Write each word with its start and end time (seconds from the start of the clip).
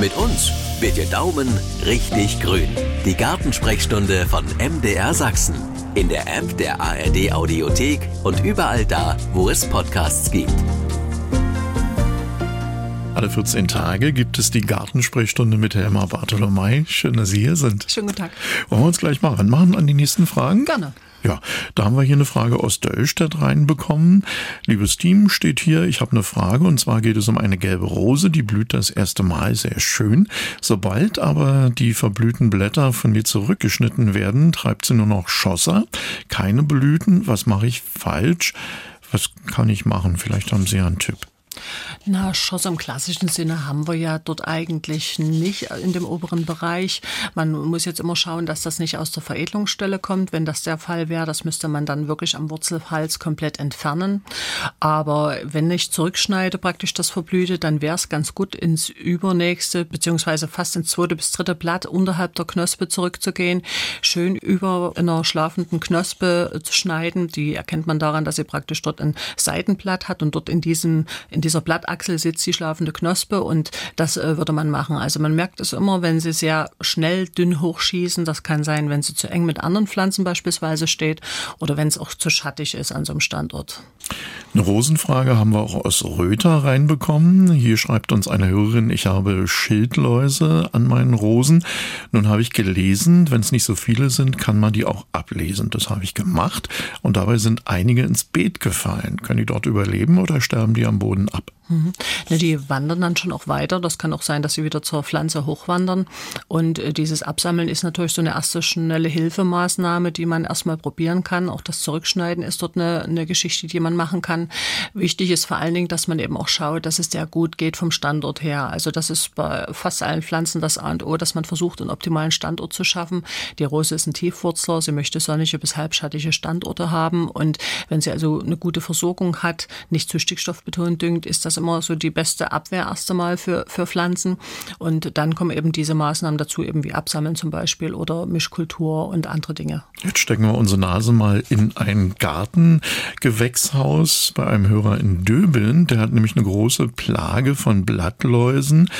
Mit 0.00 0.16
uns 0.16 0.52
wird 0.78 0.96
Ihr 0.96 1.06
Daumen 1.06 1.48
richtig 1.84 2.40
grün. 2.40 2.68
Die 3.04 3.16
Gartensprechstunde 3.16 4.26
von 4.26 4.44
MDR 4.58 5.12
Sachsen. 5.12 5.56
In 5.96 6.08
der 6.08 6.22
App 6.38 6.56
der 6.56 6.80
ARD 6.80 7.32
Audiothek 7.32 8.00
und 8.22 8.44
überall 8.44 8.84
da, 8.84 9.16
wo 9.32 9.50
es 9.50 9.68
Podcasts 9.68 10.30
gibt. 10.30 10.54
Alle 13.16 13.28
14 13.28 13.66
Tage 13.66 14.12
gibt 14.12 14.38
es 14.38 14.52
die 14.52 14.60
Gartensprechstunde 14.60 15.56
mit 15.56 15.74
Helma 15.74 16.06
Bartolomei. 16.06 16.84
Schön, 16.86 17.14
dass 17.14 17.30
Sie 17.30 17.40
hier 17.40 17.56
sind. 17.56 17.86
Schönen 17.88 18.06
guten 18.06 18.18
Tag. 18.18 18.30
Wollen 18.68 18.82
wir 18.82 18.86
uns 18.86 18.98
gleich 18.98 19.20
mal 19.20 19.34
ranmachen 19.34 19.74
an 19.74 19.88
die 19.88 19.94
nächsten 19.94 20.28
Fragen? 20.28 20.64
Gerne. 20.64 20.92
Ja, 21.24 21.40
da 21.74 21.84
haben 21.84 21.96
wir 21.96 22.02
hier 22.02 22.14
eine 22.14 22.24
Frage 22.24 22.60
aus 22.60 22.80
Döllstedt 22.80 23.40
reinbekommen. 23.40 24.24
Liebes 24.66 24.96
Team, 24.96 25.28
steht 25.28 25.60
hier, 25.60 25.84
ich 25.84 26.00
habe 26.00 26.12
eine 26.12 26.22
Frage 26.22 26.64
und 26.64 26.78
zwar 26.78 27.00
geht 27.00 27.16
es 27.16 27.28
um 27.28 27.38
eine 27.38 27.58
gelbe 27.58 27.86
Rose, 27.86 28.30
die 28.30 28.42
blüht 28.42 28.72
das 28.72 28.90
erste 28.90 29.22
Mal 29.22 29.54
sehr 29.54 29.80
schön. 29.80 30.28
Sobald 30.60 31.18
aber 31.18 31.70
die 31.70 31.92
verblühten 31.94 32.50
Blätter 32.50 32.92
von 32.92 33.12
mir 33.12 33.24
zurückgeschnitten 33.24 34.14
werden, 34.14 34.52
treibt 34.52 34.86
sie 34.86 34.94
nur 34.94 35.06
noch 35.06 35.28
Schosser, 35.28 35.84
keine 36.28 36.62
Blüten. 36.62 37.26
Was 37.26 37.46
mache 37.46 37.66
ich 37.66 37.82
falsch? 37.82 38.52
Was 39.10 39.30
kann 39.46 39.68
ich 39.68 39.86
machen? 39.86 40.18
Vielleicht 40.18 40.52
haben 40.52 40.66
Sie 40.66 40.76
ja 40.76 40.86
einen 40.86 40.98
Tipp. 40.98 41.18
Na, 42.06 42.32
Schoss 42.32 42.64
im 42.64 42.76
klassischen 42.76 43.28
Sinne 43.28 43.66
haben 43.66 43.86
wir 43.86 43.94
ja 43.94 44.18
dort 44.18 44.46
eigentlich 44.46 45.18
nicht 45.18 45.70
in 45.82 45.92
dem 45.92 46.04
oberen 46.04 46.46
Bereich. 46.46 47.02
Man 47.34 47.52
muss 47.52 47.84
jetzt 47.84 48.00
immer 48.00 48.16
schauen, 48.16 48.46
dass 48.46 48.62
das 48.62 48.78
nicht 48.78 48.96
aus 48.96 49.10
der 49.10 49.22
Veredelungsstelle 49.22 49.98
kommt. 49.98 50.32
Wenn 50.32 50.44
das 50.44 50.62
der 50.62 50.78
Fall 50.78 51.08
wäre, 51.08 51.26
das 51.26 51.44
müsste 51.44 51.68
man 51.68 51.86
dann 51.86 52.08
wirklich 52.08 52.36
am 52.36 52.50
Wurzelhals 52.50 53.18
komplett 53.18 53.58
entfernen. 53.58 54.24
Aber 54.80 55.38
wenn 55.44 55.70
ich 55.70 55.90
zurückschneide, 55.90 56.58
praktisch 56.58 56.94
das 56.94 57.10
Verblühte, 57.10 57.58
dann 57.58 57.82
wäre 57.82 57.96
es 57.96 58.08
ganz 58.08 58.34
gut 58.34 58.54
ins 58.54 58.88
übernächste, 58.88 59.84
beziehungsweise 59.84 60.48
fast 60.48 60.76
ins 60.76 60.90
zweite 60.90 61.16
bis 61.16 61.32
dritte 61.32 61.54
Blatt 61.54 61.86
unterhalb 61.86 62.34
der 62.34 62.44
Knospe 62.44 62.88
zurückzugehen, 62.88 63.62
schön 64.02 64.36
über 64.36 64.92
einer 64.96 65.24
schlafenden 65.24 65.80
Knospe 65.80 66.60
zu 66.62 66.72
schneiden. 66.72 67.28
Die 67.28 67.54
erkennt 67.54 67.86
man 67.86 67.98
daran, 67.98 68.24
dass 68.24 68.36
sie 68.36 68.44
praktisch 68.44 68.82
dort 68.82 69.00
ein 69.00 69.14
Seitenblatt 69.36 70.08
hat 70.08 70.22
und 70.22 70.34
dort 70.34 70.48
in 70.48 70.60
diesem, 70.60 71.06
in 71.30 71.40
dieser 71.48 71.62
Blattachsel 71.62 72.18
sitzt 72.18 72.44
die 72.44 72.52
schlafende 72.52 72.92
Knospe 72.92 73.42
und 73.42 73.70
das 73.96 74.18
äh, 74.18 74.36
würde 74.36 74.52
man 74.52 74.68
machen. 74.68 74.96
Also 74.96 75.18
man 75.18 75.34
merkt 75.34 75.60
es 75.60 75.72
immer, 75.72 76.02
wenn 76.02 76.20
sie 76.20 76.34
sehr 76.34 76.70
schnell 76.82 77.26
dünn 77.26 77.62
hochschießen. 77.62 78.26
Das 78.26 78.42
kann 78.42 78.64
sein, 78.64 78.90
wenn 78.90 79.00
sie 79.00 79.14
zu 79.14 79.30
eng 79.30 79.46
mit 79.46 79.60
anderen 79.60 79.86
Pflanzen 79.86 80.24
beispielsweise 80.24 80.86
steht 80.86 81.22
oder 81.58 81.78
wenn 81.78 81.88
es 81.88 81.96
auch 81.96 82.12
zu 82.12 82.28
schattig 82.28 82.74
ist 82.74 82.92
an 82.92 83.06
so 83.06 83.14
einem 83.14 83.20
Standort. 83.20 83.80
Eine 84.54 84.62
Rosenfrage 84.62 85.36
haben 85.36 85.52
wir 85.52 85.60
auch 85.60 85.84
aus 85.84 86.02
Röther 86.04 86.64
reinbekommen. 86.64 87.52
Hier 87.52 87.76
schreibt 87.76 88.12
uns 88.12 88.26
eine 88.28 88.48
Hörerin, 88.48 88.90
ich 88.90 89.06
habe 89.06 89.46
Schildläuse 89.46 90.70
an 90.72 90.86
meinen 90.86 91.14
Rosen. 91.14 91.64
Nun 92.12 92.28
habe 92.28 92.40
ich 92.40 92.50
gelesen, 92.50 93.30
wenn 93.30 93.40
es 93.40 93.52
nicht 93.52 93.64
so 93.64 93.74
viele 93.74 94.10
sind, 94.10 94.38
kann 94.38 94.58
man 94.58 94.72
die 94.72 94.86
auch 94.86 95.06
ablesen. 95.12 95.70
Das 95.70 95.90
habe 95.90 96.02
ich 96.02 96.14
gemacht 96.14 96.68
und 97.02 97.16
dabei 97.16 97.36
sind 97.36 97.68
einige 97.68 98.02
ins 98.02 98.24
Beet 98.24 98.60
gefallen. 98.60 99.20
Können 99.22 99.38
die 99.38 99.46
dort 99.46 99.66
überleben 99.66 100.18
oder 100.18 100.40
sterben 100.40 100.74
die 100.74 100.86
am 100.86 100.98
Boden 100.98 101.28
ab? 101.28 101.52
Mhm. 101.68 101.92
Die 102.30 102.68
wandern 102.68 103.00
dann 103.00 103.16
schon 103.16 103.32
auch 103.32 103.46
weiter. 103.46 103.80
Das 103.80 103.98
kann 103.98 104.12
auch 104.12 104.22
sein, 104.22 104.42
dass 104.42 104.54
sie 104.54 104.64
wieder 104.64 104.82
zur 104.82 105.02
Pflanze 105.02 105.46
hochwandern. 105.46 106.06
Und 106.48 106.78
äh, 106.78 106.92
dieses 106.92 107.22
Absammeln 107.22 107.68
ist 107.68 107.82
natürlich 107.82 108.12
so 108.12 108.22
eine 108.22 108.30
erste 108.30 108.62
schnelle 108.62 109.08
Hilfemaßnahme, 109.08 110.12
die 110.12 110.26
man 110.26 110.44
erstmal 110.44 110.78
probieren 110.78 111.24
kann. 111.24 111.48
Auch 111.48 111.60
das 111.60 111.80
Zurückschneiden 111.80 112.42
ist 112.42 112.62
dort 112.62 112.76
eine, 112.76 113.02
eine 113.02 113.26
Geschichte, 113.26 113.66
die 113.66 113.80
man 113.80 113.94
machen 113.98 114.22
kann. 114.22 114.48
Wichtig 114.94 115.30
ist 115.30 115.44
vor 115.44 115.58
allen 115.58 115.74
Dingen, 115.74 115.88
dass 115.88 116.08
man 116.08 116.18
eben 116.18 116.38
auch 116.38 116.48
schaut, 116.48 116.86
dass 116.86 116.98
es 116.98 117.10
sehr 117.10 117.26
gut 117.26 117.58
geht 117.58 117.76
vom 117.76 117.90
Standort 117.90 118.42
her. 118.42 118.70
Also 118.70 118.90
das 118.90 119.10
ist 119.10 119.34
bei 119.34 119.66
fast 119.72 120.02
allen 120.02 120.22
Pflanzen 120.22 120.62
das 120.62 120.78
A 120.78 120.90
und 120.90 121.04
O, 121.04 121.18
dass 121.18 121.34
man 121.34 121.44
versucht, 121.44 121.82
einen 121.82 121.90
optimalen 121.90 122.30
Standort 122.30 122.72
zu 122.72 122.84
schaffen. 122.84 123.24
Die 123.58 123.64
Rose 123.64 123.94
ist 123.94 124.06
ein 124.06 124.14
Tiefwurzler. 124.14 124.80
Sie 124.80 124.92
möchte 124.92 125.20
sonnige 125.20 125.58
bis 125.58 125.76
halbschattige 125.76 126.32
Standorte 126.32 126.90
haben. 126.90 127.28
Und 127.28 127.58
wenn 127.88 128.00
sie 128.00 128.10
also 128.10 128.40
eine 128.40 128.56
gute 128.56 128.80
Versorgung 128.80 129.38
hat, 129.38 129.68
nicht 129.90 130.08
zu 130.08 130.18
stickstoffbetont 130.18 131.02
düngt, 131.02 131.26
ist 131.26 131.44
das 131.44 131.56
immer 131.56 131.82
so 131.82 131.94
die 131.94 132.10
beste 132.10 132.52
Abwehr 132.52 132.86
erst 132.86 133.10
einmal 133.10 133.36
für, 133.36 133.64
für 133.68 133.86
Pflanzen. 133.86 134.38
Und 134.78 135.18
dann 135.18 135.34
kommen 135.34 135.50
eben 135.50 135.72
diese 135.72 135.94
Maßnahmen 135.94 136.38
dazu, 136.38 136.62
eben 136.62 136.84
wie 136.84 136.94
Absammeln 136.94 137.34
zum 137.34 137.50
Beispiel 137.50 137.94
oder 137.94 138.26
Mischkultur 138.26 139.08
und 139.08 139.26
andere 139.26 139.54
Dinge. 139.54 139.82
Jetzt 140.04 140.20
stecken 140.20 140.44
wir 140.44 140.54
unsere 140.54 140.78
Nase 140.78 141.12
mal 141.12 141.42
in 141.48 141.76
ein 141.76 142.14
Gartengewächshaus 142.18 143.87
bei 144.34 144.46
einem 144.46 144.68
Hörer 144.68 144.98
in 144.98 145.24
Döbeln. 145.24 145.86
Der 145.86 145.98
hat 145.98 146.12
nämlich 146.12 146.36
eine 146.36 146.44
große 146.44 146.88
Plage 146.88 147.54
von 147.54 147.84
Blattläusen 147.84 148.90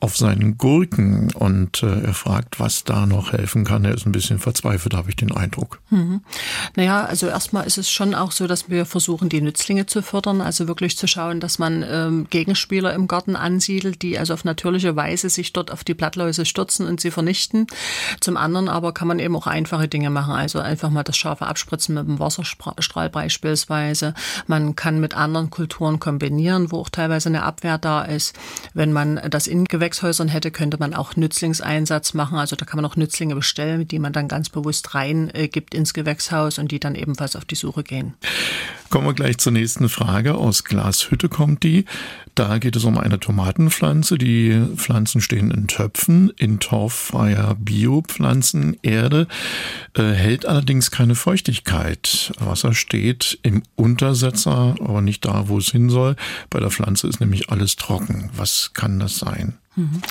auf 0.00 0.16
seinen 0.16 0.56
Gurken 0.56 1.30
und 1.34 1.82
äh, 1.82 2.00
er 2.00 2.14
fragt, 2.14 2.58
was 2.58 2.84
da 2.84 3.04
noch 3.04 3.32
helfen 3.32 3.64
kann. 3.64 3.84
Er 3.84 3.94
ist 3.94 4.06
ein 4.06 4.12
bisschen 4.12 4.38
verzweifelt, 4.38 4.94
habe 4.94 5.10
ich 5.10 5.16
den 5.16 5.30
Eindruck. 5.30 5.80
Mhm. 5.90 6.22
Naja, 6.74 7.04
also 7.04 7.26
erstmal 7.26 7.66
ist 7.66 7.76
es 7.76 7.90
schon 7.90 8.14
auch 8.14 8.32
so, 8.32 8.46
dass 8.46 8.70
wir 8.70 8.86
versuchen, 8.86 9.28
die 9.28 9.42
Nützlinge 9.42 9.84
zu 9.84 10.02
fördern, 10.02 10.40
also 10.40 10.66
wirklich 10.68 10.96
zu 10.96 11.06
schauen, 11.06 11.38
dass 11.38 11.58
man 11.58 11.84
ähm, 11.86 12.26
Gegenspieler 12.30 12.94
im 12.94 13.08
Garten 13.08 13.36
ansiedelt, 13.36 14.00
die 14.00 14.18
also 14.18 14.32
auf 14.32 14.44
natürliche 14.44 14.96
Weise 14.96 15.28
sich 15.28 15.52
dort 15.52 15.70
auf 15.70 15.84
die 15.84 15.94
Blattläuse 15.94 16.46
stürzen 16.46 16.86
und 16.86 17.00
sie 17.00 17.10
vernichten. 17.10 17.66
Zum 18.20 18.38
anderen 18.38 18.70
aber 18.70 18.94
kann 18.94 19.08
man 19.08 19.18
eben 19.18 19.36
auch 19.36 19.46
einfache 19.46 19.86
Dinge 19.86 20.08
machen, 20.08 20.32
also 20.32 20.60
einfach 20.60 20.88
mal 20.88 21.04
das 21.04 21.18
scharfe 21.18 21.46
Abspritzen 21.46 21.94
mit 21.94 22.06
dem 22.06 22.18
Wasserstrahl 22.18 23.10
beispielsweise. 23.10 24.14
Man 24.46 24.76
kann 24.76 24.98
mit 24.98 25.14
anderen 25.14 25.50
Kulturen 25.50 26.00
kombinieren, 26.00 26.72
wo 26.72 26.78
auch 26.78 26.88
teilweise 26.88 27.28
eine 27.28 27.42
Abwehr 27.42 27.76
da 27.76 28.02
ist. 28.02 28.34
Wenn 28.72 28.92
man 28.92 29.20
das 29.28 29.46
in 29.46 29.66
Gewächshäusern 29.90 30.28
hätte, 30.28 30.52
könnte 30.52 30.78
man 30.78 30.94
auch 30.94 31.16
Nützlingseinsatz 31.16 32.14
machen. 32.14 32.38
Also 32.38 32.54
da 32.54 32.64
kann 32.64 32.76
man 32.80 32.88
auch 32.88 32.96
Nützlinge 32.96 33.34
bestellen, 33.34 33.88
die 33.88 33.98
man 33.98 34.12
dann 34.12 34.28
ganz 34.28 34.48
bewusst 34.48 34.94
rein 34.94 35.30
äh, 35.30 35.50
ins 35.72 35.94
Gewächshaus 35.94 36.58
und 36.58 36.70
die 36.70 36.78
dann 36.78 36.94
ebenfalls 36.94 37.34
auf 37.34 37.44
die 37.44 37.56
Suche 37.56 37.82
gehen. 37.82 38.14
Kommen 38.90 39.06
wir 39.06 39.14
gleich 39.14 39.38
zur 39.38 39.52
nächsten 39.52 39.88
Frage. 39.88 40.34
Aus 40.34 40.64
Glashütte 40.64 41.28
kommt 41.28 41.62
die. 41.62 41.84
Da 42.34 42.58
geht 42.58 42.74
es 42.74 42.82
um 42.82 42.98
eine 42.98 43.20
Tomatenpflanze. 43.20 44.18
Die 44.18 44.60
Pflanzen 44.74 45.20
stehen 45.20 45.52
in 45.52 45.68
Töpfen, 45.68 46.32
in 46.36 46.58
torffreier 46.58 47.54
Biopflanzenerde, 47.54 49.28
äh, 49.94 50.02
hält 50.02 50.44
allerdings 50.44 50.90
keine 50.90 51.14
Feuchtigkeit. 51.14 52.32
Wasser 52.40 52.74
steht 52.74 53.38
im 53.44 53.62
Untersetzer, 53.76 54.74
aber 54.80 55.02
nicht 55.02 55.24
da, 55.24 55.46
wo 55.46 55.58
es 55.58 55.70
hin 55.70 55.88
soll. 55.88 56.16
Bei 56.50 56.58
der 56.58 56.72
Pflanze 56.72 57.06
ist 57.06 57.20
nämlich 57.20 57.48
alles 57.48 57.76
trocken. 57.76 58.30
Was 58.34 58.72
kann 58.74 58.98
das 58.98 59.18
sein? 59.18 59.56
Mhm. 59.76 60.02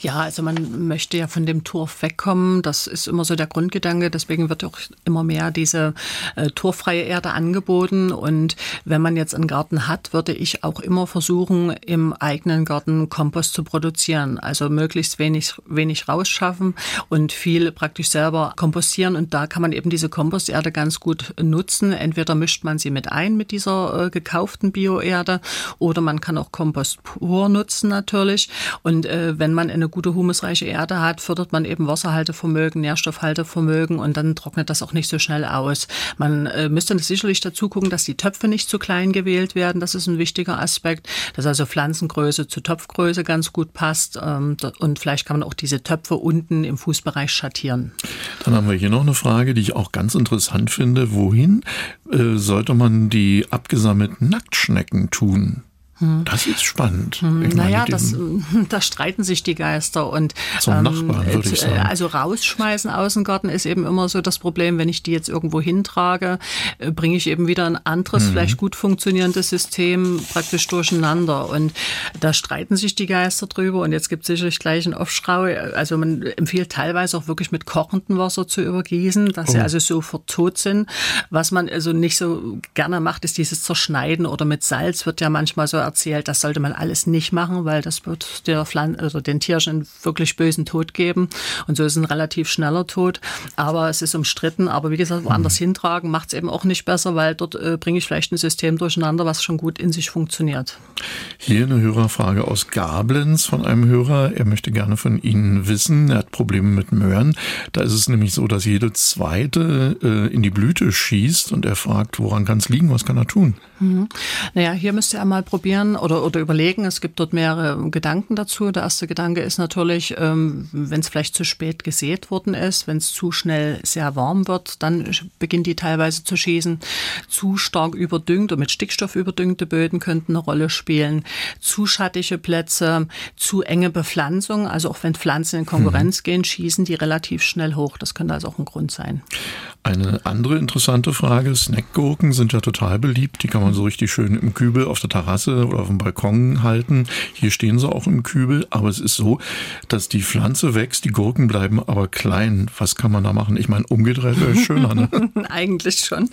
Ja, 0.00 0.20
also 0.20 0.42
man 0.42 0.86
möchte 0.86 1.16
ja 1.16 1.26
von 1.26 1.44
dem 1.44 1.64
Torf 1.64 2.02
wegkommen. 2.02 2.62
Das 2.62 2.86
ist 2.86 3.08
immer 3.08 3.24
so 3.24 3.34
der 3.34 3.48
Grundgedanke. 3.48 4.10
Deswegen 4.10 4.48
wird 4.48 4.64
auch 4.64 4.78
immer 5.04 5.24
mehr 5.24 5.50
diese 5.50 5.94
äh, 6.36 6.50
torfreie 6.50 7.02
Erde 7.02 7.30
angeboten. 7.30 8.12
Und 8.20 8.56
wenn 8.84 9.02
man 9.02 9.16
jetzt 9.16 9.34
einen 9.34 9.46
Garten 9.46 9.88
hat, 9.88 10.12
würde 10.12 10.32
ich 10.32 10.62
auch 10.62 10.80
immer 10.80 11.06
versuchen, 11.06 11.70
im 11.70 12.12
eigenen 12.12 12.64
Garten 12.64 13.08
Kompost 13.08 13.54
zu 13.54 13.64
produzieren. 13.64 14.38
Also 14.38 14.68
möglichst 14.68 15.18
wenig, 15.18 15.54
wenig 15.66 16.08
rausschaffen 16.08 16.74
und 17.08 17.32
viel 17.32 17.72
praktisch 17.72 18.10
selber 18.10 18.52
kompostieren. 18.56 19.16
Und 19.16 19.34
da 19.34 19.46
kann 19.46 19.62
man 19.62 19.72
eben 19.72 19.90
diese 19.90 20.08
Komposterde 20.08 20.72
ganz 20.72 21.00
gut 21.00 21.34
nutzen. 21.40 21.92
Entweder 21.92 22.34
mischt 22.34 22.64
man 22.64 22.78
sie 22.78 22.90
mit 22.90 23.10
ein 23.10 23.36
mit 23.36 23.50
dieser 23.50 24.06
äh, 24.06 24.10
gekauften 24.10 24.72
Bioerde 24.72 25.40
oder 25.78 26.00
man 26.00 26.20
kann 26.20 26.38
auch 26.38 26.52
Kompost 26.52 27.02
pur 27.02 27.48
nutzen 27.48 27.88
natürlich. 27.88 28.48
Und 28.82 29.06
äh, 29.06 29.38
wenn 29.38 29.54
man 29.54 29.70
eine 29.70 29.88
gute 29.88 30.14
humusreiche 30.14 30.66
Erde 30.66 31.00
hat, 31.00 31.20
fördert 31.20 31.52
man 31.52 31.64
eben 31.64 31.86
Wasserhaltevermögen, 31.86 32.80
Nährstoffhaltevermögen 32.80 33.98
und 33.98 34.16
dann 34.16 34.36
trocknet 34.36 34.70
das 34.70 34.82
auch 34.82 34.92
nicht 34.92 35.08
so 35.08 35.18
schnell 35.18 35.44
aus. 35.44 35.88
Man 36.18 36.46
äh, 36.46 36.68
müsste 36.68 36.98
sicherlich 36.98 37.40
dazu 37.40 37.68
gucken, 37.68 37.90
dass 37.90 38.04
die 38.04 38.09
Töpfe 38.16 38.48
nicht 38.48 38.68
zu 38.68 38.78
klein 38.78 39.12
gewählt 39.12 39.54
werden. 39.54 39.80
Das 39.80 39.94
ist 39.94 40.06
ein 40.06 40.18
wichtiger 40.18 40.60
Aspekt, 40.60 41.08
dass 41.34 41.46
also 41.46 41.66
Pflanzengröße 41.66 42.48
zu 42.48 42.60
Topfgröße 42.60 43.24
ganz 43.24 43.52
gut 43.52 43.72
passt. 43.72 44.18
Ähm, 44.22 44.56
und 44.78 44.98
vielleicht 44.98 45.26
kann 45.26 45.38
man 45.38 45.46
auch 45.46 45.54
diese 45.54 45.82
Töpfe 45.82 46.16
unten 46.16 46.64
im 46.64 46.78
Fußbereich 46.78 47.30
schattieren. 47.32 47.92
Dann 48.44 48.54
haben 48.54 48.68
wir 48.68 48.76
hier 48.76 48.90
noch 48.90 49.02
eine 49.02 49.14
Frage, 49.14 49.54
die 49.54 49.60
ich 49.60 49.76
auch 49.76 49.92
ganz 49.92 50.14
interessant 50.14 50.70
finde. 50.70 51.12
Wohin 51.12 51.62
äh, 52.10 52.36
sollte 52.36 52.74
man 52.74 53.10
die 53.10 53.46
abgesammelten 53.50 54.28
Nacktschnecken 54.28 55.10
tun? 55.10 55.62
Hm. 56.00 56.24
Das 56.24 56.46
ist 56.46 56.62
spannend. 56.62 57.16
Hm, 57.16 57.48
naja, 57.50 57.84
das, 57.86 58.14
da 58.68 58.80
streiten 58.80 59.22
sich 59.22 59.42
die 59.42 59.54
Geister. 59.54 60.10
Und 60.10 60.34
zum 60.58 60.74
ähm, 60.74 60.82
Nachbarn, 60.82 61.26
würde 61.26 61.48
ich 61.48 61.60
sagen. 61.60 61.78
Also 61.78 62.06
rausschmeißen 62.06 62.90
aus 62.90 63.14
dem 63.14 63.24
Garten 63.24 63.50
ist 63.50 63.66
eben 63.66 63.86
immer 63.86 64.08
so 64.08 64.22
das 64.22 64.38
Problem, 64.38 64.78
wenn 64.78 64.88
ich 64.88 65.02
die 65.02 65.12
jetzt 65.12 65.28
irgendwo 65.28 65.60
hintrage, 65.60 66.38
äh, 66.78 66.90
bringe 66.90 67.16
ich 67.16 67.26
eben 67.26 67.46
wieder 67.46 67.66
ein 67.66 67.78
anderes, 67.84 68.24
mhm. 68.24 68.32
vielleicht 68.32 68.56
gut 68.56 68.76
funktionierendes 68.76 69.50
System 69.50 70.20
praktisch 70.32 70.66
durcheinander. 70.68 71.50
Und 71.50 71.72
da 72.18 72.32
streiten 72.32 72.76
sich 72.76 72.94
die 72.94 73.06
Geister 73.06 73.46
drüber. 73.46 73.80
Und 73.80 73.92
jetzt 73.92 74.08
gibt 74.08 74.22
es 74.22 74.28
sicherlich 74.28 74.58
gleich 74.58 74.86
einen 74.86 74.94
Aufschrei. 74.94 75.60
Also 75.74 75.98
man 75.98 76.22
empfiehlt 76.22 76.72
teilweise 76.72 77.18
auch 77.18 77.28
wirklich 77.28 77.52
mit 77.52 77.66
kochendem 77.66 78.16
Wasser 78.16 78.48
zu 78.48 78.62
übergießen, 78.62 79.32
dass 79.32 79.50
oh. 79.50 79.52
sie 79.52 79.58
also 79.58 79.78
sofort 79.78 80.26
tot 80.28 80.56
sind. 80.56 80.88
Was 81.28 81.50
man 81.50 81.68
also 81.68 81.92
nicht 81.92 82.16
so 82.16 82.58
gerne 82.72 83.00
macht, 83.00 83.26
ist 83.26 83.36
dieses 83.36 83.62
Zerschneiden 83.62 84.24
oder 84.24 84.46
mit 84.46 84.62
Salz 84.62 85.04
wird 85.04 85.20
ja 85.20 85.28
manchmal 85.28 85.68
so 85.68 85.89
erzählt, 85.90 86.28
das 86.28 86.40
sollte 86.40 86.60
man 86.60 86.72
alles 86.72 87.06
nicht 87.06 87.32
machen, 87.32 87.64
weil 87.64 87.82
das 87.82 88.06
wird 88.06 88.46
der 88.46 88.64
Pflanze, 88.64 89.00
also 89.00 89.20
den 89.20 89.40
Tierchen 89.40 89.86
wirklich 90.02 90.36
bösen 90.36 90.64
Tod 90.64 90.94
geben. 90.94 91.28
Und 91.66 91.76
so 91.76 91.84
ist 91.84 91.96
ein 91.96 92.04
relativ 92.04 92.48
schneller 92.48 92.86
Tod. 92.86 93.20
Aber 93.56 93.88
es 93.88 94.02
ist 94.02 94.14
umstritten. 94.14 94.68
Aber 94.68 94.90
wie 94.90 94.96
gesagt, 94.96 95.24
woanders 95.24 95.58
mhm. 95.58 95.64
hintragen 95.64 96.10
macht 96.10 96.28
es 96.28 96.38
eben 96.38 96.48
auch 96.48 96.64
nicht 96.64 96.84
besser, 96.84 97.14
weil 97.16 97.34
dort 97.34 97.56
äh, 97.56 97.76
bringe 97.76 97.98
ich 97.98 98.06
vielleicht 98.06 98.32
ein 98.32 98.36
System 98.36 98.78
durcheinander, 98.78 99.24
was 99.26 99.42
schon 99.42 99.56
gut 99.56 99.78
in 99.78 99.92
sich 99.92 100.10
funktioniert. 100.10 100.78
Hier 101.38 101.64
eine 101.64 101.80
Hörerfrage 101.80 102.46
aus 102.46 102.68
Gablenz 102.68 103.46
von 103.46 103.66
einem 103.66 103.86
Hörer. 103.86 104.32
Er 104.36 104.44
möchte 104.44 104.70
gerne 104.70 104.96
von 104.96 105.20
Ihnen 105.20 105.66
wissen. 105.66 106.10
Er 106.10 106.18
hat 106.18 106.30
Probleme 106.30 106.68
mit 106.68 106.92
Möhren. 106.92 107.34
Da 107.72 107.82
ist 107.82 107.92
es 107.92 108.08
nämlich 108.08 108.32
so, 108.32 108.46
dass 108.46 108.64
jede 108.64 108.92
zweite 108.92 109.96
äh, 110.02 110.32
in 110.32 110.42
die 110.42 110.50
Blüte 110.50 110.92
schießt 110.92 111.50
und 111.52 111.64
er 111.64 111.76
fragt, 111.76 112.20
woran 112.20 112.44
kann 112.44 112.58
es 112.58 112.68
liegen? 112.68 112.90
Was 112.90 113.04
kann 113.04 113.16
er 113.16 113.26
tun? 113.26 113.54
Mhm. 113.80 114.08
Naja, 114.54 114.72
hier 114.72 114.92
müsst 114.92 115.14
ihr 115.14 115.20
einmal 115.20 115.42
probieren 115.42 115.79
oder, 115.96 116.24
oder 116.24 116.40
überlegen. 116.40 116.84
Es 116.84 117.00
gibt 117.00 117.20
dort 117.20 117.32
mehrere 117.32 117.90
Gedanken 117.90 118.36
dazu. 118.36 118.70
Der 118.70 118.82
erste 118.82 119.06
Gedanke 119.06 119.40
ist 119.40 119.58
natürlich, 119.58 120.14
ähm, 120.18 120.68
wenn 120.72 121.00
es 121.00 121.08
vielleicht 121.08 121.34
zu 121.34 121.44
spät 121.44 121.84
gesät 121.84 122.30
worden 122.30 122.54
ist, 122.54 122.86
wenn 122.86 122.98
es 122.98 123.12
zu 123.12 123.32
schnell 123.32 123.80
sehr 123.82 124.16
warm 124.16 124.48
wird, 124.48 124.82
dann 124.82 125.10
beginnt 125.38 125.66
die 125.66 125.76
teilweise 125.76 126.24
zu 126.24 126.36
schießen. 126.36 126.80
Zu 127.28 127.56
stark 127.56 127.94
überdüngt 127.94 128.52
und 128.52 128.58
mit 128.58 128.70
Stickstoff 128.70 129.16
überdüngte 129.16 129.66
Böden 129.66 130.00
könnten 130.00 130.32
eine 130.32 130.38
Rolle 130.38 130.70
spielen. 130.70 131.24
Zu 131.60 131.86
schattige 131.86 132.38
Plätze, 132.38 133.06
zu 133.36 133.62
enge 133.62 133.90
Bepflanzung, 133.90 134.66
also 134.66 134.90
auch 134.90 134.98
wenn 135.02 135.14
Pflanzen 135.14 135.60
in 135.60 135.66
Konkurrenz 135.66 136.18
mhm. 136.18 136.22
gehen, 136.24 136.44
schießen 136.44 136.84
die 136.84 136.94
relativ 136.94 137.42
schnell 137.42 137.74
hoch. 137.74 137.98
Das 137.98 138.14
könnte 138.14 138.34
also 138.34 138.48
auch 138.48 138.58
ein 138.58 138.64
Grund 138.64 138.90
sein. 138.90 139.22
Eine 139.82 140.20
andere 140.24 140.58
interessante 140.58 141.14
Frage, 141.14 141.56
Snackgurken 141.56 142.32
sind 142.32 142.52
ja 142.52 142.60
total 142.60 142.98
beliebt. 142.98 143.42
Die 143.42 143.48
kann 143.48 143.62
man 143.62 143.72
so 143.72 143.84
richtig 143.84 144.12
schön 144.12 144.36
im 144.36 144.52
Kübel 144.52 144.84
auf 144.84 145.00
der 145.00 145.08
Terrasse 145.08 145.66
oder 145.66 145.78
auf 145.78 145.86
dem 145.86 145.96
Balkon 145.96 146.62
halten. 146.62 147.06
Hier 147.32 147.50
stehen 147.50 147.78
sie 147.78 147.88
auch 147.88 148.06
im 148.06 148.22
Kübel, 148.22 148.66
aber 148.68 148.90
es 148.90 148.98
ist 148.98 149.16
so, 149.16 149.38
dass 149.88 150.10
die 150.10 150.20
Pflanze 150.20 150.74
wächst, 150.74 151.06
die 151.06 151.10
Gurken 151.10 151.48
bleiben 151.48 151.80
aber 151.80 152.08
klein. 152.08 152.70
Was 152.76 152.94
kann 152.94 153.10
man 153.10 153.24
da 153.24 153.32
machen? 153.32 153.56
Ich 153.56 153.70
meine, 153.70 153.86
umgedreht 153.88 154.38
wäre 154.38 154.54
schöner, 154.54 154.94
ne? 154.94 155.08
Eigentlich 155.48 156.00
schon. 156.00 156.28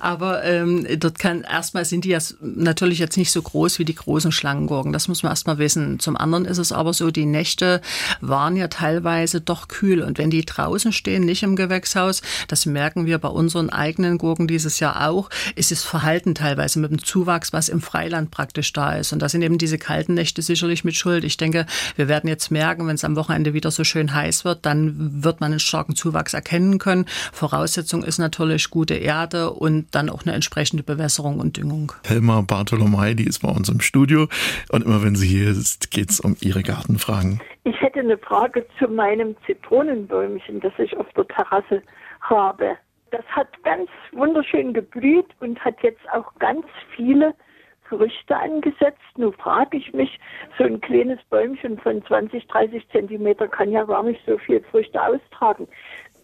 Aber 0.00 0.44
ähm, 0.44 0.86
dort 0.98 1.18
kann 1.18 1.40
erstmal 1.40 1.86
sind 1.86 2.04
die 2.04 2.10
ja 2.10 2.18
natürlich 2.42 2.98
jetzt 2.98 3.16
nicht 3.16 3.30
so 3.30 3.40
groß 3.40 3.78
wie 3.78 3.86
die 3.86 3.94
großen 3.94 4.30
Schlangengurken. 4.30 4.92
Das 4.92 5.08
muss 5.08 5.22
man 5.22 5.32
erstmal 5.32 5.56
wissen. 5.56 6.00
Zum 6.00 6.18
anderen 6.18 6.44
ist 6.44 6.58
es 6.58 6.70
aber 6.70 6.92
so, 6.92 7.10
die 7.10 7.24
Nächte 7.24 7.80
waren 8.20 8.56
ja 8.56 8.68
teilweise 8.68 9.40
doch 9.40 9.68
kühl. 9.68 10.02
Und 10.02 10.18
wenn 10.18 10.30
die 10.30 10.44
draußen 10.44 10.92
stehen, 10.92 11.24
nicht 11.24 11.42
im 11.42 11.56
Gewächshaus, 11.56 12.20
das 12.46 12.66
merkt 12.66 12.89
merken 12.90 13.06
wir 13.06 13.18
bei 13.18 13.28
unseren 13.28 13.70
eigenen 13.70 14.18
Gurken 14.18 14.48
dieses 14.48 14.80
Jahr 14.80 15.08
auch, 15.08 15.30
ist 15.54 15.70
das 15.70 15.84
Verhalten 15.84 16.34
teilweise 16.34 16.80
mit 16.80 16.90
dem 16.90 16.98
Zuwachs, 16.98 17.52
was 17.52 17.68
im 17.68 17.80
Freiland 17.80 18.32
praktisch 18.32 18.72
da 18.72 18.96
ist. 18.96 19.12
Und 19.12 19.22
da 19.22 19.28
sind 19.28 19.42
eben 19.42 19.58
diese 19.58 19.78
kalten 19.78 20.14
Nächte 20.14 20.42
sicherlich 20.42 20.82
mit 20.82 20.96
Schuld. 20.96 21.22
Ich 21.22 21.36
denke, 21.36 21.66
wir 21.94 22.08
werden 22.08 22.26
jetzt 22.26 22.50
merken, 22.50 22.88
wenn 22.88 22.96
es 22.96 23.04
am 23.04 23.14
Wochenende 23.14 23.54
wieder 23.54 23.70
so 23.70 23.84
schön 23.84 24.12
heiß 24.12 24.44
wird, 24.44 24.66
dann 24.66 25.22
wird 25.22 25.40
man 25.40 25.52
einen 25.52 25.60
starken 25.60 25.94
Zuwachs 25.94 26.34
erkennen 26.34 26.78
können. 26.78 27.04
Voraussetzung 27.32 28.02
ist 28.02 28.18
natürlich 28.18 28.70
gute 28.70 28.94
Erde 28.94 29.52
und 29.52 29.94
dann 29.94 30.10
auch 30.10 30.24
eine 30.24 30.34
entsprechende 30.34 30.82
Bewässerung 30.82 31.38
und 31.38 31.58
Düngung. 31.58 31.92
Helma 32.08 32.40
Bartolomei, 32.40 33.14
die 33.14 33.28
ist 33.28 33.42
bei 33.42 33.50
uns 33.50 33.68
im 33.68 33.80
Studio. 33.80 34.26
Und 34.70 34.84
immer 34.84 35.04
wenn 35.04 35.14
sie 35.14 35.28
hier 35.28 35.50
ist, 35.50 35.92
geht 35.92 36.10
es 36.10 36.18
um 36.18 36.36
ihre 36.40 36.64
Gartenfragen. 36.64 37.40
Ich 37.62 37.80
hätte 37.80 38.00
eine 38.00 38.18
Frage 38.18 38.66
zu 38.80 38.88
meinem 38.88 39.36
Zitronenbäumchen, 39.46 40.58
das 40.58 40.72
ich 40.78 40.96
auf 40.96 41.06
der 41.14 41.28
Terrasse 41.28 41.82
habe. 42.20 42.76
Das 43.10 43.24
hat 43.26 43.48
ganz 43.64 43.90
wunderschön 44.12 44.72
geblüht 44.72 45.26
und 45.40 45.62
hat 45.64 45.82
jetzt 45.82 46.08
auch 46.12 46.32
ganz 46.38 46.66
viele 46.94 47.34
Früchte 47.90 48.36
angesetzt. 48.36 49.00
Nun 49.16 49.32
frage 49.32 49.76
ich 49.76 49.92
mich, 49.92 50.20
so 50.56 50.64
ein 50.64 50.80
kleines 50.80 51.18
Bäumchen 51.28 51.76
von 51.78 52.04
20, 52.04 52.46
30 52.46 52.88
Zentimeter 52.90 53.48
kann 53.48 53.72
ja 53.72 53.82
gar 53.84 54.04
nicht 54.04 54.20
so 54.26 54.38
viel 54.38 54.62
Früchte 54.70 55.02
austragen. 55.02 55.66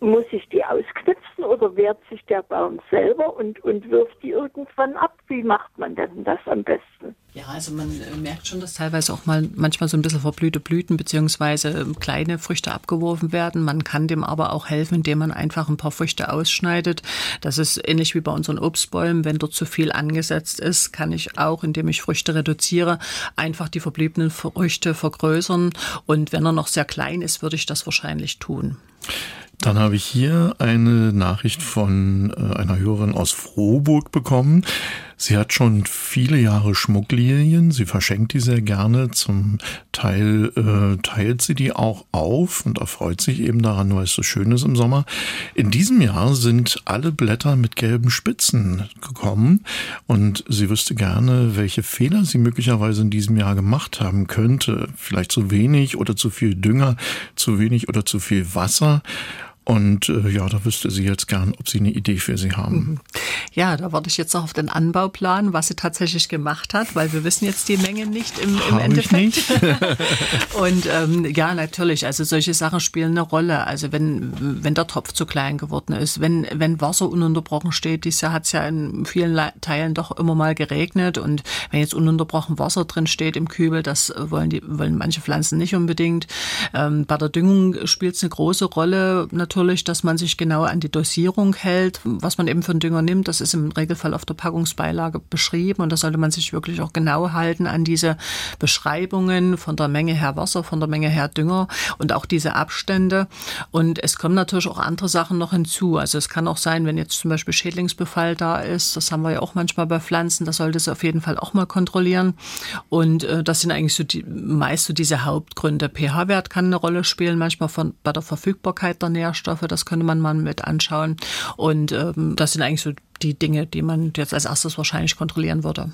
Muss 0.00 0.24
ich 0.30 0.48
die 0.48 0.64
ausknipsen 0.64 1.44
oder 1.44 1.74
wehrt 1.76 1.98
sich 2.10 2.24
der 2.26 2.42
Baum 2.42 2.80
selber 2.90 3.36
und, 3.36 3.62
und 3.64 3.90
wirft 3.90 4.22
die 4.22 4.30
irgendwann 4.30 4.94
ab? 4.96 5.16
Wie 5.28 5.42
macht 5.42 5.76
man 5.78 5.94
denn 5.94 6.24
das 6.24 6.38
am 6.46 6.62
besten? 6.62 7.14
Ja, 7.36 7.44
also 7.48 7.72
man 7.72 7.90
äh, 8.00 8.16
merkt 8.16 8.46
schon, 8.46 8.60
dass 8.60 8.72
teilweise 8.72 9.12
auch 9.12 9.26
mal 9.26 9.46
manchmal 9.54 9.88
so 9.88 9.96
ein 9.98 10.02
bisschen 10.02 10.20
verblühte 10.20 10.58
Blüten 10.58 10.96
beziehungsweise 10.96 11.68
ähm, 11.68 11.98
kleine 11.98 12.38
Früchte 12.38 12.72
abgeworfen 12.72 13.30
werden. 13.30 13.62
Man 13.62 13.84
kann 13.84 14.08
dem 14.08 14.24
aber 14.24 14.54
auch 14.54 14.70
helfen, 14.70 14.94
indem 14.94 15.18
man 15.18 15.32
einfach 15.32 15.68
ein 15.68 15.76
paar 15.76 15.90
Früchte 15.90 16.32
ausschneidet. 16.32 17.02
Das 17.42 17.58
ist 17.58 17.78
ähnlich 17.86 18.14
wie 18.14 18.22
bei 18.22 18.32
unseren 18.32 18.58
Obstbäumen. 18.58 19.26
Wenn 19.26 19.36
dort 19.36 19.52
zu 19.52 19.66
viel 19.66 19.92
angesetzt 19.92 20.60
ist, 20.60 20.92
kann 20.92 21.12
ich 21.12 21.38
auch, 21.38 21.62
indem 21.62 21.88
ich 21.88 22.00
Früchte 22.00 22.34
reduziere, 22.34 22.98
einfach 23.36 23.68
die 23.68 23.80
verbliebenen 23.80 24.30
Früchte 24.30 24.94
vergrößern. 24.94 25.74
Und 26.06 26.32
wenn 26.32 26.46
er 26.46 26.52
noch 26.52 26.68
sehr 26.68 26.86
klein 26.86 27.20
ist, 27.20 27.42
würde 27.42 27.56
ich 27.56 27.66
das 27.66 27.86
wahrscheinlich 27.86 28.38
tun. 28.38 28.78
Dann 29.60 29.78
habe 29.78 29.96
ich 29.96 30.04
hier 30.04 30.54
eine 30.58 31.12
Nachricht 31.12 31.62
von 31.62 32.32
äh, 32.36 32.56
einer 32.56 32.78
Hörerin 32.78 33.14
aus 33.14 33.32
Frohburg 33.32 34.12
bekommen. 34.12 34.64
Sie 35.18 35.38
hat 35.38 35.54
schon 35.54 35.86
viele 35.86 36.38
Jahre 36.38 36.74
Schmucklilien. 36.74 37.70
Sie 37.70 37.86
verschenkt 37.86 38.34
die 38.34 38.40
sehr 38.40 38.60
gerne. 38.60 39.10
Zum 39.12 39.58
Teil 39.90 40.52
äh, 40.56 41.00
teilt 41.02 41.40
sie 41.40 41.54
die 41.54 41.72
auch 41.72 42.04
auf 42.12 42.66
und 42.66 42.78
erfreut 42.78 43.22
sich 43.22 43.40
eben 43.40 43.62
daran, 43.62 43.94
weil 43.94 44.04
es 44.04 44.12
so 44.12 44.22
schön 44.22 44.52
ist 44.52 44.62
im 44.62 44.76
Sommer. 44.76 45.06
In 45.54 45.70
diesem 45.70 46.02
Jahr 46.02 46.34
sind 46.34 46.82
alle 46.84 47.12
Blätter 47.12 47.56
mit 47.56 47.76
gelben 47.76 48.10
Spitzen 48.10 48.84
gekommen 49.00 49.64
und 50.06 50.44
sie 50.48 50.68
wüsste 50.68 50.94
gerne, 50.94 51.56
welche 51.56 51.82
Fehler 51.82 52.26
sie 52.26 52.38
möglicherweise 52.38 53.00
in 53.00 53.10
diesem 53.10 53.38
Jahr 53.38 53.54
gemacht 53.54 54.00
haben 54.02 54.26
könnte. 54.26 54.88
Vielleicht 54.96 55.32
zu 55.32 55.50
wenig 55.50 55.96
oder 55.96 56.14
zu 56.14 56.28
viel 56.28 56.54
Dünger, 56.54 56.96
zu 57.36 57.58
wenig 57.58 57.88
oder 57.88 58.04
zu 58.04 58.20
viel 58.20 58.54
Wasser. 58.54 59.02
Und 59.66 60.08
äh, 60.08 60.28
ja, 60.28 60.48
da 60.48 60.64
wüsste 60.64 60.92
sie 60.92 61.02
jetzt 61.02 61.26
gern, 61.26 61.52
ob 61.58 61.68
Sie 61.68 61.80
eine 61.80 61.90
Idee 61.90 62.18
für 62.18 62.38
sie 62.38 62.52
haben. 62.52 63.00
Ja, 63.52 63.76
da 63.76 63.92
warte 63.92 64.08
ich 64.08 64.16
jetzt 64.16 64.34
noch 64.34 64.44
auf 64.44 64.52
den 64.52 64.68
Anbauplan, 64.68 65.52
was 65.52 65.68
sie 65.68 65.74
tatsächlich 65.74 66.28
gemacht 66.28 66.74
hat, 66.74 66.94
weil 66.94 67.12
wir 67.12 67.24
wissen 67.24 67.44
jetzt 67.44 67.68
die 67.68 67.76
Menge 67.76 68.06
nicht 68.06 68.38
im, 68.38 68.58
im 68.70 68.78
Endeffekt. 68.78 69.42
und 70.60 70.86
ähm, 70.86 71.24
ja, 71.34 71.54
natürlich, 71.54 72.06
also 72.06 72.24
solche 72.24 72.54
Sachen 72.54 72.80
spielen 72.80 73.12
eine 73.12 73.22
Rolle. 73.22 73.66
Also 73.66 73.92
wenn, 73.92 74.32
wenn 74.62 74.74
der 74.74 74.86
Topf 74.86 75.12
zu 75.12 75.26
klein 75.26 75.58
geworden 75.58 75.92
ist, 75.92 76.20
wenn, 76.20 76.46
wenn 76.52 76.80
Wasser 76.80 77.08
ununterbrochen 77.08 77.72
steht, 77.72 78.04
dieses 78.04 78.20
Jahr 78.20 78.32
hat 78.32 78.44
es 78.44 78.52
ja 78.52 78.66
in 78.66 79.06
vielen 79.06 79.38
Teilen 79.60 79.94
doch 79.94 80.16
immer 80.16 80.34
mal 80.34 80.54
geregnet 80.54 81.18
und 81.18 81.42
wenn 81.70 81.80
jetzt 81.80 81.94
ununterbrochen 81.94 82.58
Wasser 82.58 82.84
drin 82.84 83.06
steht 83.06 83.36
im 83.36 83.48
Kübel, 83.48 83.82
das 83.82 84.12
wollen 84.16 84.50
die 84.50 84.62
wollen 84.66 84.96
manche 84.96 85.20
Pflanzen 85.20 85.58
nicht 85.58 85.74
unbedingt. 85.74 86.26
Ähm, 86.74 87.06
bei 87.06 87.16
der 87.16 87.28
Düngung 87.28 87.86
spielt 87.86 88.14
es 88.14 88.22
eine 88.22 88.30
große 88.30 88.66
Rolle 88.66 89.28
natürlich 89.30 89.56
natürlich, 89.56 89.84
dass 89.84 90.02
man 90.02 90.18
sich 90.18 90.36
genau 90.36 90.64
an 90.64 90.80
die 90.80 90.90
Dosierung 90.90 91.54
hält, 91.54 92.00
was 92.04 92.38
man 92.38 92.46
eben 92.46 92.62
für 92.62 92.72
einen 92.72 92.80
Dünger 92.80 93.02
nimmt. 93.02 93.25
Das 93.28 93.40
ist 93.40 93.54
im 93.54 93.70
Regelfall 93.72 94.14
auf 94.14 94.24
der 94.24 94.34
Packungsbeilage 94.34 95.20
beschrieben 95.20 95.82
und 95.82 95.90
da 95.90 95.96
sollte 95.96 96.18
man 96.18 96.30
sich 96.30 96.52
wirklich 96.52 96.80
auch 96.80 96.92
genau 96.92 97.32
halten 97.32 97.66
an 97.66 97.84
diese 97.84 98.16
Beschreibungen 98.58 99.58
von 99.58 99.76
der 99.76 99.88
Menge 99.88 100.14
her 100.14 100.36
Wasser, 100.36 100.62
von 100.64 100.80
der 100.80 100.88
Menge 100.88 101.08
her 101.08 101.28
Dünger 101.28 101.68
und 101.98 102.12
auch 102.12 102.26
diese 102.26 102.54
Abstände. 102.54 103.28
Und 103.70 104.02
es 104.02 104.16
kommen 104.16 104.34
natürlich 104.34 104.68
auch 104.68 104.78
andere 104.78 105.08
Sachen 105.08 105.38
noch 105.38 105.50
hinzu. 105.52 105.96
Also 105.96 106.18
es 106.18 106.28
kann 106.28 106.48
auch 106.48 106.56
sein, 106.56 106.86
wenn 106.86 106.98
jetzt 106.98 107.18
zum 107.18 107.30
Beispiel 107.30 107.54
Schädlingsbefall 107.54 108.36
da 108.36 108.60
ist, 108.60 108.96
das 108.96 109.12
haben 109.12 109.22
wir 109.22 109.32
ja 109.32 109.40
auch 109.40 109.54
manchmal 109.54 109.86
bei 109.86 110.00
Pflanzen, 110.00 110.44
das 110.44 110.56
sollte 110.56 110.76
es 110.78 110.88
auf 110.88 111.02
jeden 111.02 111.20
Fall 111.20 111.38
auch 111.38 111.54
mal 111.54 111.66
kontrollieren. 111.66 112.34
Und 112.88 113.24
äh, 113.24 113.42
das 113.42 113.60
sind 113.60 113.70
eigentlich 113.70 113.94
so 113.94 114.04
die, 114.04 114.24
meist 114.24 114.86
so 114.86 114.92
diese 114.92 115.24
Hauptgründe. 115.24 115.88
pH-Wert 115.88 116.50
kann 116.50 116.66
eine 116.66 116.76
Rolle 116.76 117.04
spielen, 117.04 117.38
manchmal 117.38 117.68
von, 117.68 117.94
bei 118.02 118.12
der 118.12 118.22
Verfügbarkeit 118.22 119.02
der 119.02 119.10
Nährstoffe. 119.10 119.60
Das 119.68 119.84
könnte 119.84 120.04
man 120.06 120.20
mal 120.20 120.34
mit 120.34 120.64
anschauen. 120.64 121.16
Und 121.56 121.92
ähm, 121.92 122.34
das 122.36 122.52
sind 122.52 122.62
eigentlich 122.62 122.82
so 122.82 122.92
die 123.22 123.38
Dinge, 123.38 123.66
die 123.66 123.82
man 123.82 124.12
jetzt 124.16 124.34
als 124.34 124.44
erstes 124.44 124.78
wahrscheinlich 124.78 125.16
kontrollieren 125.16 125.64
würde. 125.64 125.90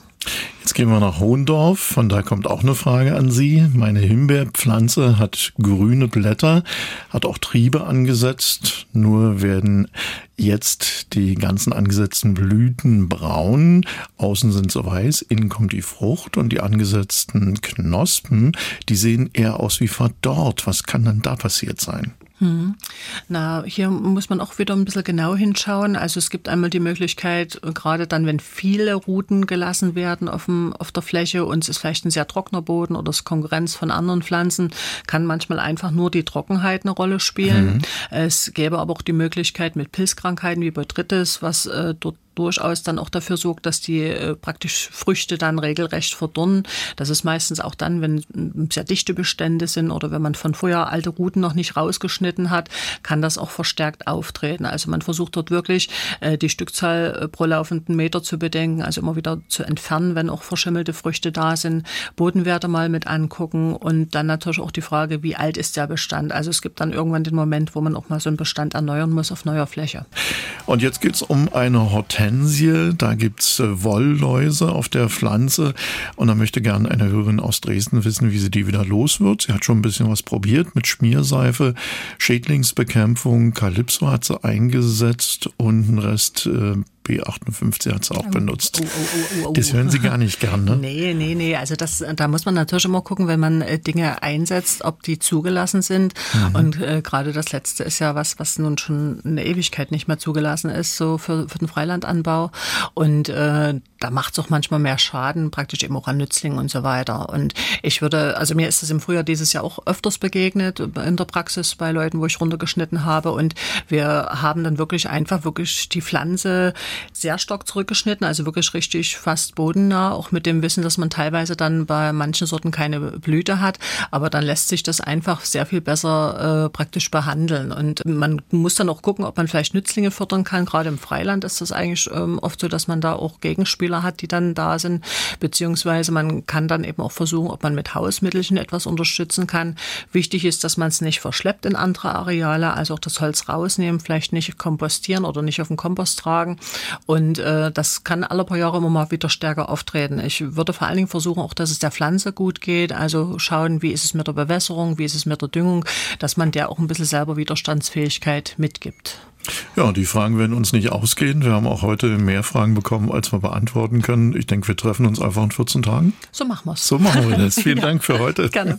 Jetzt 0.61 0.75
gehen 0.75 0.89
wir 0.89 1.01
nach 1.01 1.19
Hohendorf. 1.19 1.81
Von 1.81 2.09
da 2.09 2.23
kommt 2.23 2.47
auch 2.47 2.63
eine 2.63 2.75
Frage 2.75 3.17
an 3.17 3.31
Sie. 3.31 3.67
Meine 3.75 4.01
Himbeerpflanze 4.01 5.19
hat 5.19 5.53
grüne 5.61 6.09
Blätter, 6.09 6.63
hat 7.11 7.27
auch 7.27 7.39
Triebe 7.39 7.85
angesetzt. 7.85 8.87
Nur 8.93 9.43
werden 9.43 9.89
jetzt 10.37 11.15
die 11.15 11.35
ganzen 11.35 11.73
angesetzten 11.73 12.35
Blüten 12.35 13.09
braun. 13.09 13.85
Außen 14.17 14.53
sind 14.53 14.73
sie 14.73 14.85
weiß, 14.85 15.23
innen 15.23 15.49
kommt 15.49 15.73
die 15.73 15.83
Frucht 15.83 16.37
und 16.37 16.51
die 16.51 16.61
angesetzten 16.61 17.61
Knospen, 17.61 18.53
die 18.89 18.97
sehen 18.97 19.31
eher 19.33 19.61
aus 19.61 19.81
wie 19.81 19.89
verdorrt. 19.89 20.67
Was 20.67 20.85
kann 20.85 21.05
denn 21.05 21.23
da 21.23 21.37
passiert 21.37 21.81
sein? 21.81 22.15
Hm. 22.43 22.75
Na, 23.29 23.63
hier 23.65 23.89
muss 23.89 24.29
man 24.29 24.41
auch 24.41 24.59
wieder 24.59 24.75
ein 24.75 24.85
bisschen 24.85 25.05
genau 25.05 25.37
hinschauen. 25.37 25.95
Also 25.95 26.19
es 26.19 26.29
gibt 26.29 26.49
einmal 26.49 26.71
die 26.71 26.81
Möglichkeit, 26.81 27.61
gerade 27.63 28.09
dann, 28.09 28.27
wenn 28.27 28.41
viele 28.41 28.95
Routen 28.95 29.47
gelassen 29.47 29.95
werden 29.95 30.29
auf, 30.29 30.47
dem, 30.47 30.73
auf 30.73 30.91
der 30.91 31.05
Fläche 31.05 31.45
und 31.45 31.63
es 31.63 31.69
ist 31.69 31.79
vielleicht 31.79 32.05
ein 32.05 32.11
sehr 32.11 32.27
trockener 32.27 32.61
Boden 32.61 32.97
oder 32.97 33.11
es 33.11 33.23
Konkurrenz 33.23 33.77
von 33.77 33.93
anderen 33.93 34.23
Pflanzen, 34.23 34.71
kann 35.07 35.25
manchmal 35.25 35.61
einfach 35.61 35.93
nur 35.93 36.11
die 36.11 36.25
Trockenheit 36.25 36.85
eine 36.85 36.91
Rolle 36.91 37.21
spielen. 37.21 37.75
Mhm. 37.75 37.83
Es 38.11 38.53
gäbe 38.53 38.81
aber 38.81 38.93
auch 38.93 39.03
die 39.03 39.13
Möglichkeit 39.13 39.77
mit 39.77 39.93
Pilzkrankheiten 39.93 40.65
wie 40.65 40.73
Botrytis, 40.73 41.43
was 41.43 41.67
äh, 41.67 41.95
dort 41.99 42.17
durchaus 42.35 42.83
dann 42.83 42.99
auch 42.99 43.11
dafür 43.11 43.37
sorgt, 43.37 43.67
dass 43.67 43.81
die 43.81 44.01
äh, 44.01 44.35
praktisch 44.35 44.89
Früchte 44.91 45.39
dann 45.39 45.59
regelrecht 45.59 46.15
verdorren. 46.15 46.65
Das 46.97 47.09
ist 47.09 47.25
meistens 47.25 47.61
auch 47.61 47.75
dann, 47.75 48.01
wenn 48.01 48.69
sehr 48.71 48.85
dichte 48.85 49.15
Bestände 49.15 49.67
sind 49.67 49.91
oder 49.91 50.11
wenn 50.11 50.23
man 50.23 50.35
von 50.35 50.55
vorher 50.55 50.91
alte 50.91 51.11
Ruten 51.11 51.41
noch 51.41 51.55
nicht 51.55 51.77
rausgeschnitten 51.77 52.51
hat, 52.51 52.69
kann 53.03 53.23
das 53.23 53.39
auch 53.39 53.51
verstärkt 53.51 54.07
auftreten. 54.07 54.65
Also 54.65 54.91
man 54.91 55.03
versucht 55.03 55.37
dort 55.37 55.51
wirklich 55.51 55.89
äh, 56.21 56.39
die 56.39 56.49
Stückzahl 56.49 57.19
äh, 57.23 57.29
pro 57.29 57.45
laufenden 57.45 57.97
Meter 57.97 58.23
zu 58.23 58.39
bedenken, 58.39 58.83
also 58.83 59.01
immer 59.01 59.17
wieder 59.17 59.41
zu 59.49 59.65
entfernen, 59.65 60.15
wenn 60.15 60.31
auch 60.31 60.43
verschimmelte 60.43 60.93
Früchte 60.93 61.33
da 61.33 61.57
sind, 61.57 61.87
Bodenwerte 62.17 62.69
mal 62.69 62.89
mit 62.89 63.07
angucken 63.07 63.75
und 63.75 64.15
dann 64.15 64.27
natürlich 64.27 64.61
auch 64.61 64.71
die 64.71 64.83
Frage, 64.83 65.23
wie 65.23 65.37
alt 65.37 65.57
ist 65.57 65.77
der 65.77 65.87
Bestand. 65.87 66.33
Also 66.33 66.51
es 66.51 66.63
gibt 66.63 66.81
dann 66.81 66.93
irgendwann 66.93 67.25
den 67.25 67.35
Moment, 67.35 67.75
wo 67.75 67.81
man 67.81 67.97
auch 67.97 68.09
mal 68.09 68.21
so 68.21 68.29
einen 68.29 68.37
Bestand 68.37 68.75
erneuern 68.75 69.11
muss 69.11 69.33
auf 69.33 69.45
neuer 69.45 69.67
Fläche. 69.67 70.07
Und 70.67 70.83
jetzt 70.83 71.01
geht 71.01 71.15
es 71.15 71.23
um 71.23 71.53
eine 71.53 71.93
Hortensie, 72.23 72.93
da 72.97 73.15
gibt's 73.15 73.59
äh, 73.59 73.83
Wollläuse 73.83 74.71
auf 74.71 74.89
der 74.89 75.09
Pflanze 75.09 75.75
und 76.15 76.29
da 76.29 76.35
möchte 76.35 76.63
gerne 76.63 76.89
eine 76.91 77.09
Hörerin 77.09 77.41
aus 77.41 77.61
Dresden 77.61 78.05
wissen, 78.05 78.31
wie 78.31 78.39
sie 78.39 78.51
die 78.51 78.67
wieder 78.67 78.85
los 78.85 79.21
wird. 79.21 79.43
Sie 79.43 79.53
hat 79.53 79.65
schon 79.65 79.79
ein 79.79 79.83
bisschen 79.83 80.09
was 80.09 80.23
probiert 80.23 80.75
mit 80.77 80.87
Schmierseife, 80.87 81.75
Schädlingsbekämpfung, 82.19 83.55
Kalypsoatze 83.55 84.45
eingesetzt 84.45 85.51
und 85.57 85.89
ein 85.89 85.99
Rest 85.99 86.47
äh, 86.47 86.77
B58 87.05 87.95
hat 87.95 88.05
sie 88.05 88.15
auch 88.15 88.27
benutzt. 88.27 88.81
Oh, 88.83 88.87
oh, 88.87 89.49
oh, 89.49 89.53
das 89.53 89.73
hören 89.73 89.91
Sie 89.91 89.99
gar 89.99 90.19
nicht 90.19 90.41
gern, 90.41 90.65
ne? 90.65 90.77
Nee, 90.77 91.15
nee, 91.15 91.35
nee. 91.35 91.57
Also 91.57 91.75
das, 91.75 92.05
da 92.15 92.29
muss 92.29 92.45
man 92.45 92.55
natürlich 92.55 92.85
immer 92.85 93.03
gucken, 93.03 93.27
wenn 93.27 93.41
man 93.41 93.61
äh, 93.63 93.79
Dinge 93.79 94.23
einsetzt, 94.23 94.85
ob 94.85 95.03
die 95.03 95.19
zugelassen 95.19 95.83
sind. 95.83 96.15
Mhm. 96.33 96.55
Und 96.55 96.81
äh, 96.81 97.03
gerade 97.03 97.33
das 97.33 97.53
letzte 97.53 97.85
ist 97.85 97.99
ja 97.99 98.15
was, 98.15 98.39
was 98.39 98.59
nun 98.59 98.79
schon 98.79 99.21
eine 99.25 99.45
Ewigkeit 99.45 99.91
nicht 99.91 100.09
mehr 100.09 100.19
zugelassen 100.19 100.71
ist, 100.71 100.97
so 100.97 101.19
für, 101.19 101.49
für 101.49 101.59
den 101.59 101.69
Freilandanbau. 101.69 102.51
Und 102.95 103.29
äh, 103.29 103.75
da 103.99 104.11
macht 104.11 104.35
es 104.35 104.39
auch 104.39 104.51
manchmal 104.51 104.81
mehr 104.81 104.99
Schaden, 104.99 105.51
praktisch 105.51 105.83
eben 105.83 105.97
auch 105.97 106.09
an 106.09 106.17
Nützlingen 106.17 106.59
und 106.59 106.71
so 106.71 106.83
weiter. 106.83 107.29
Und 107.29 107.55
ich 107.83 108.03
würde, 108.03 108.37
also 108.37 108.55
mir 108.55 108.69
ist 108.69 108.83
das 108.83 108.91
im 108.91 109.01
Frühjahr 109.01 109.23
dieses 109.23 109.53
Jahr 109.53 109.65
auch 109.65 109.87
öfters 109.87 110.19
begegnet 110.19 110.81
in 110.81 111.17
der 111.17 111.25
Praxis 111.25 111.75
bei 111.75 111.93
Leuten, 111.93 112.21
wo 112.21 112.27
ich 112.27 112.41
runtergeschnitten 112.41 113.05
habe. 113.05 113.33
Und 113.33 113.55
wir 113.89 114.29
haben 114.31 114.65
dann 114.65 114.79
wirklich 114.79 115.09
einfach 115.09 115.45
wirklich 115.45 115.89
die 115.89 116.03
Pflanze 116.03 116.75
sehr 117.13 117.39
stark 117.39 117.67
zurückgeschnitten, 117.67 118.27
also 118.27 118.45
wirklich 118.45 118.75
richtig 118.75 119.17
fast 119.17 119.55
bodennah, 119.55 120.13
auch 120.13 120.33
mit 120.33 120.47
dem 120.47 120.63
Wissen, 120.63 120.83
dass 120.83 120.99
man 120.99 121.11
teilweise 121.11 121.57
dann 121.57 121.87
bei 121.87 122.13
manchen 122.13 122.47
Sorten 122.47 122.71
keine 122.71 123.01
Blüte 123.01 123.61
hat, 123.61 123.79
aber 124.11 124.31
dann 124.31 124.45
lässt 124.45 124.69
sich 124.69 124.83
das 124.83 125.01
einfach 125.01 125.45
sehr 125.45 125.67
viel 125.67 125.81
besser 125.81 126.67
äh, 126.67 126.71
praktisch 126.71 127.11
behandeln 127.11 127.73
und 127.73 128.05
man 128.05 128.43
muss 128.51 128.75
dann 128.75 128.89
auch 128.89 129.03
gucken, 129.03 129.25
ob 129.25 129.37
man 129.37 129.49
vielleicht 129.49 129.75
Nützlinge 129.75 130.11
fördern 130.11 130.45
kann. 130.45 130.65
Gerade 130.65 130.89
im 130.89 130.99
Freiland 130.99 131.45
ist 131.45 131.61
das 131.61 131.73
eigentlich 131.73 132.09
ähm, 132.13 132.39
oft 132.39 132.61
so, 132.61 132.69
dass 132.69 132.89
man 132.89 133.01
da 133.01 133.15
auch 133.15 133.41
Gegenspieler 133.41 134.03
hat, 134.03 134.23
die 134.23 134.29
dann 134.29 134.55
da 134.55 134.79
sind, 134.79 135.05
beziehungsweise 135.41 136.13
man 136.13 136.47
kann 136.47 136.69
dann 136.69 136.85
eben 136.85 137.03
auch 137.03 137.13
versuchen, 137.13 137.51
ob 137.51 137.63
man 137.63 137.75
mit 137.75 137.95
Hausmittelchen 137.95 138.57
etwas 138.57 138.87
unterstützen 138.87 139.47
kann. 139.47 139.77
Wichtig 140.13 140.45
ist, 140.45 140.65
dass 140.65 140.77
man 140.77 140.89
es 140.89 141.01
nicht 141.01 141.21
verschleppt 141.21 141.67
in 141.67 141.77
andere 141.77 142.15
Areale, 142.15 142.75
also 142.75 142.95
auch 142.95 142.99
das 142.99 143.21
Holz 143.21 143.49
rausnehmen, 143.49 144.01
vielleicht 144.01 144.33
nicht 144.33 144.59
kompostieren 144.59 145.25
oder 145.25 145.43
nicht 145.43 145.61
auf 145.61 145.69
den 145.69 145.77
Kompost 145.77 146.19
tragen 146.19 146.59
und 147.07 147.39
äh, 147.39 147.71
das 147.71 148.05
kann 148.05 148.25
alle 148.25 148.45
paar 148.45 148.59
Jahre 148.59 148.79
immer 148.79 148.91
mal 148.91 149.11
wieder 149.11 149.29
stärker 149.29 149.69
auftreten. 149.69 150.19
Ich 150.19 150.57
würde 150.57 150.73
vor 150.73 150.87
allen 150.87 150.97
Dingen 150.97 151.09
versuchen, 151.09 151.41
auch, 151.41 151.55
dass 151.55 151.71
es 151.71 151.79
der 151.79 151.91
Pflanze 151.91 152.33
gut 152.33 152.61
geht. 152.61 152.93
Also 152.93 153.39
schauen, 153.39 153.83
wie 153.83 153.91
ist 153.91 154.05
es 154.05 154.15
mit 154.15 154.27
der 154.27 154.33
Bewässerung, 154.33 154.99
wie 154.99 155.05
ist 155.05 155.15
es 155.15 155.27
mit 155.27 155.41
der 155.41 155.49
Düngung, 155.49 155.85
dass 156.19 156.37
man 156.37 156.51
der 156.51 156.71
auch 156.71 156.79
ein 156.79 156.87
bisschen 156.87 157.05
selber 157.05 157.37
Widerstandsfähigkeit 157.37 158.55
mitgibt. 158.57 159.19
Ja, 159.77 159.91
die 159.93 160.05
Fragen 160.05 160.39
werden 160.39 160.55
uns 160.55 160.73
nicht 160.73 160.93
ausgehen. 160.93 161.43
Wir 161.43 161.53
haben 161.53 161.67
auch 161.67 161.83
heute 161.83 162.07
mehr 162.07 162.43
Fragen 162.43 162.75
bekommen, 162.75 163.11
als 163.11 163.33
wir 163.33 163.41
beantworten 163.41 164.03
können. 164.03 164.37
Ich 164.37 164.47
denke, 164.47 164.69
wir 164.69 164.77
treffen 164.77 165.07
uns 165.07 165.21
einfach 165.21 165.43
in 165.43 165.51
14 165.51 165.83
Tagen. 165.83 166.13
So 166.31 166.45
machen 166.45 166.67
wir 166.67 166.75
es. 166.75 166.87
So 166.87 166.99
machen 166.99 167.29
wir 167.29 167.37
das. 167.37 167.55
Vielen 167.61 167.79
ja. 167.79 167.85
Dank 167.85 168.05
für 168.05 168.19
heute. 168.19 168.49
Gerne. 168.51 168.79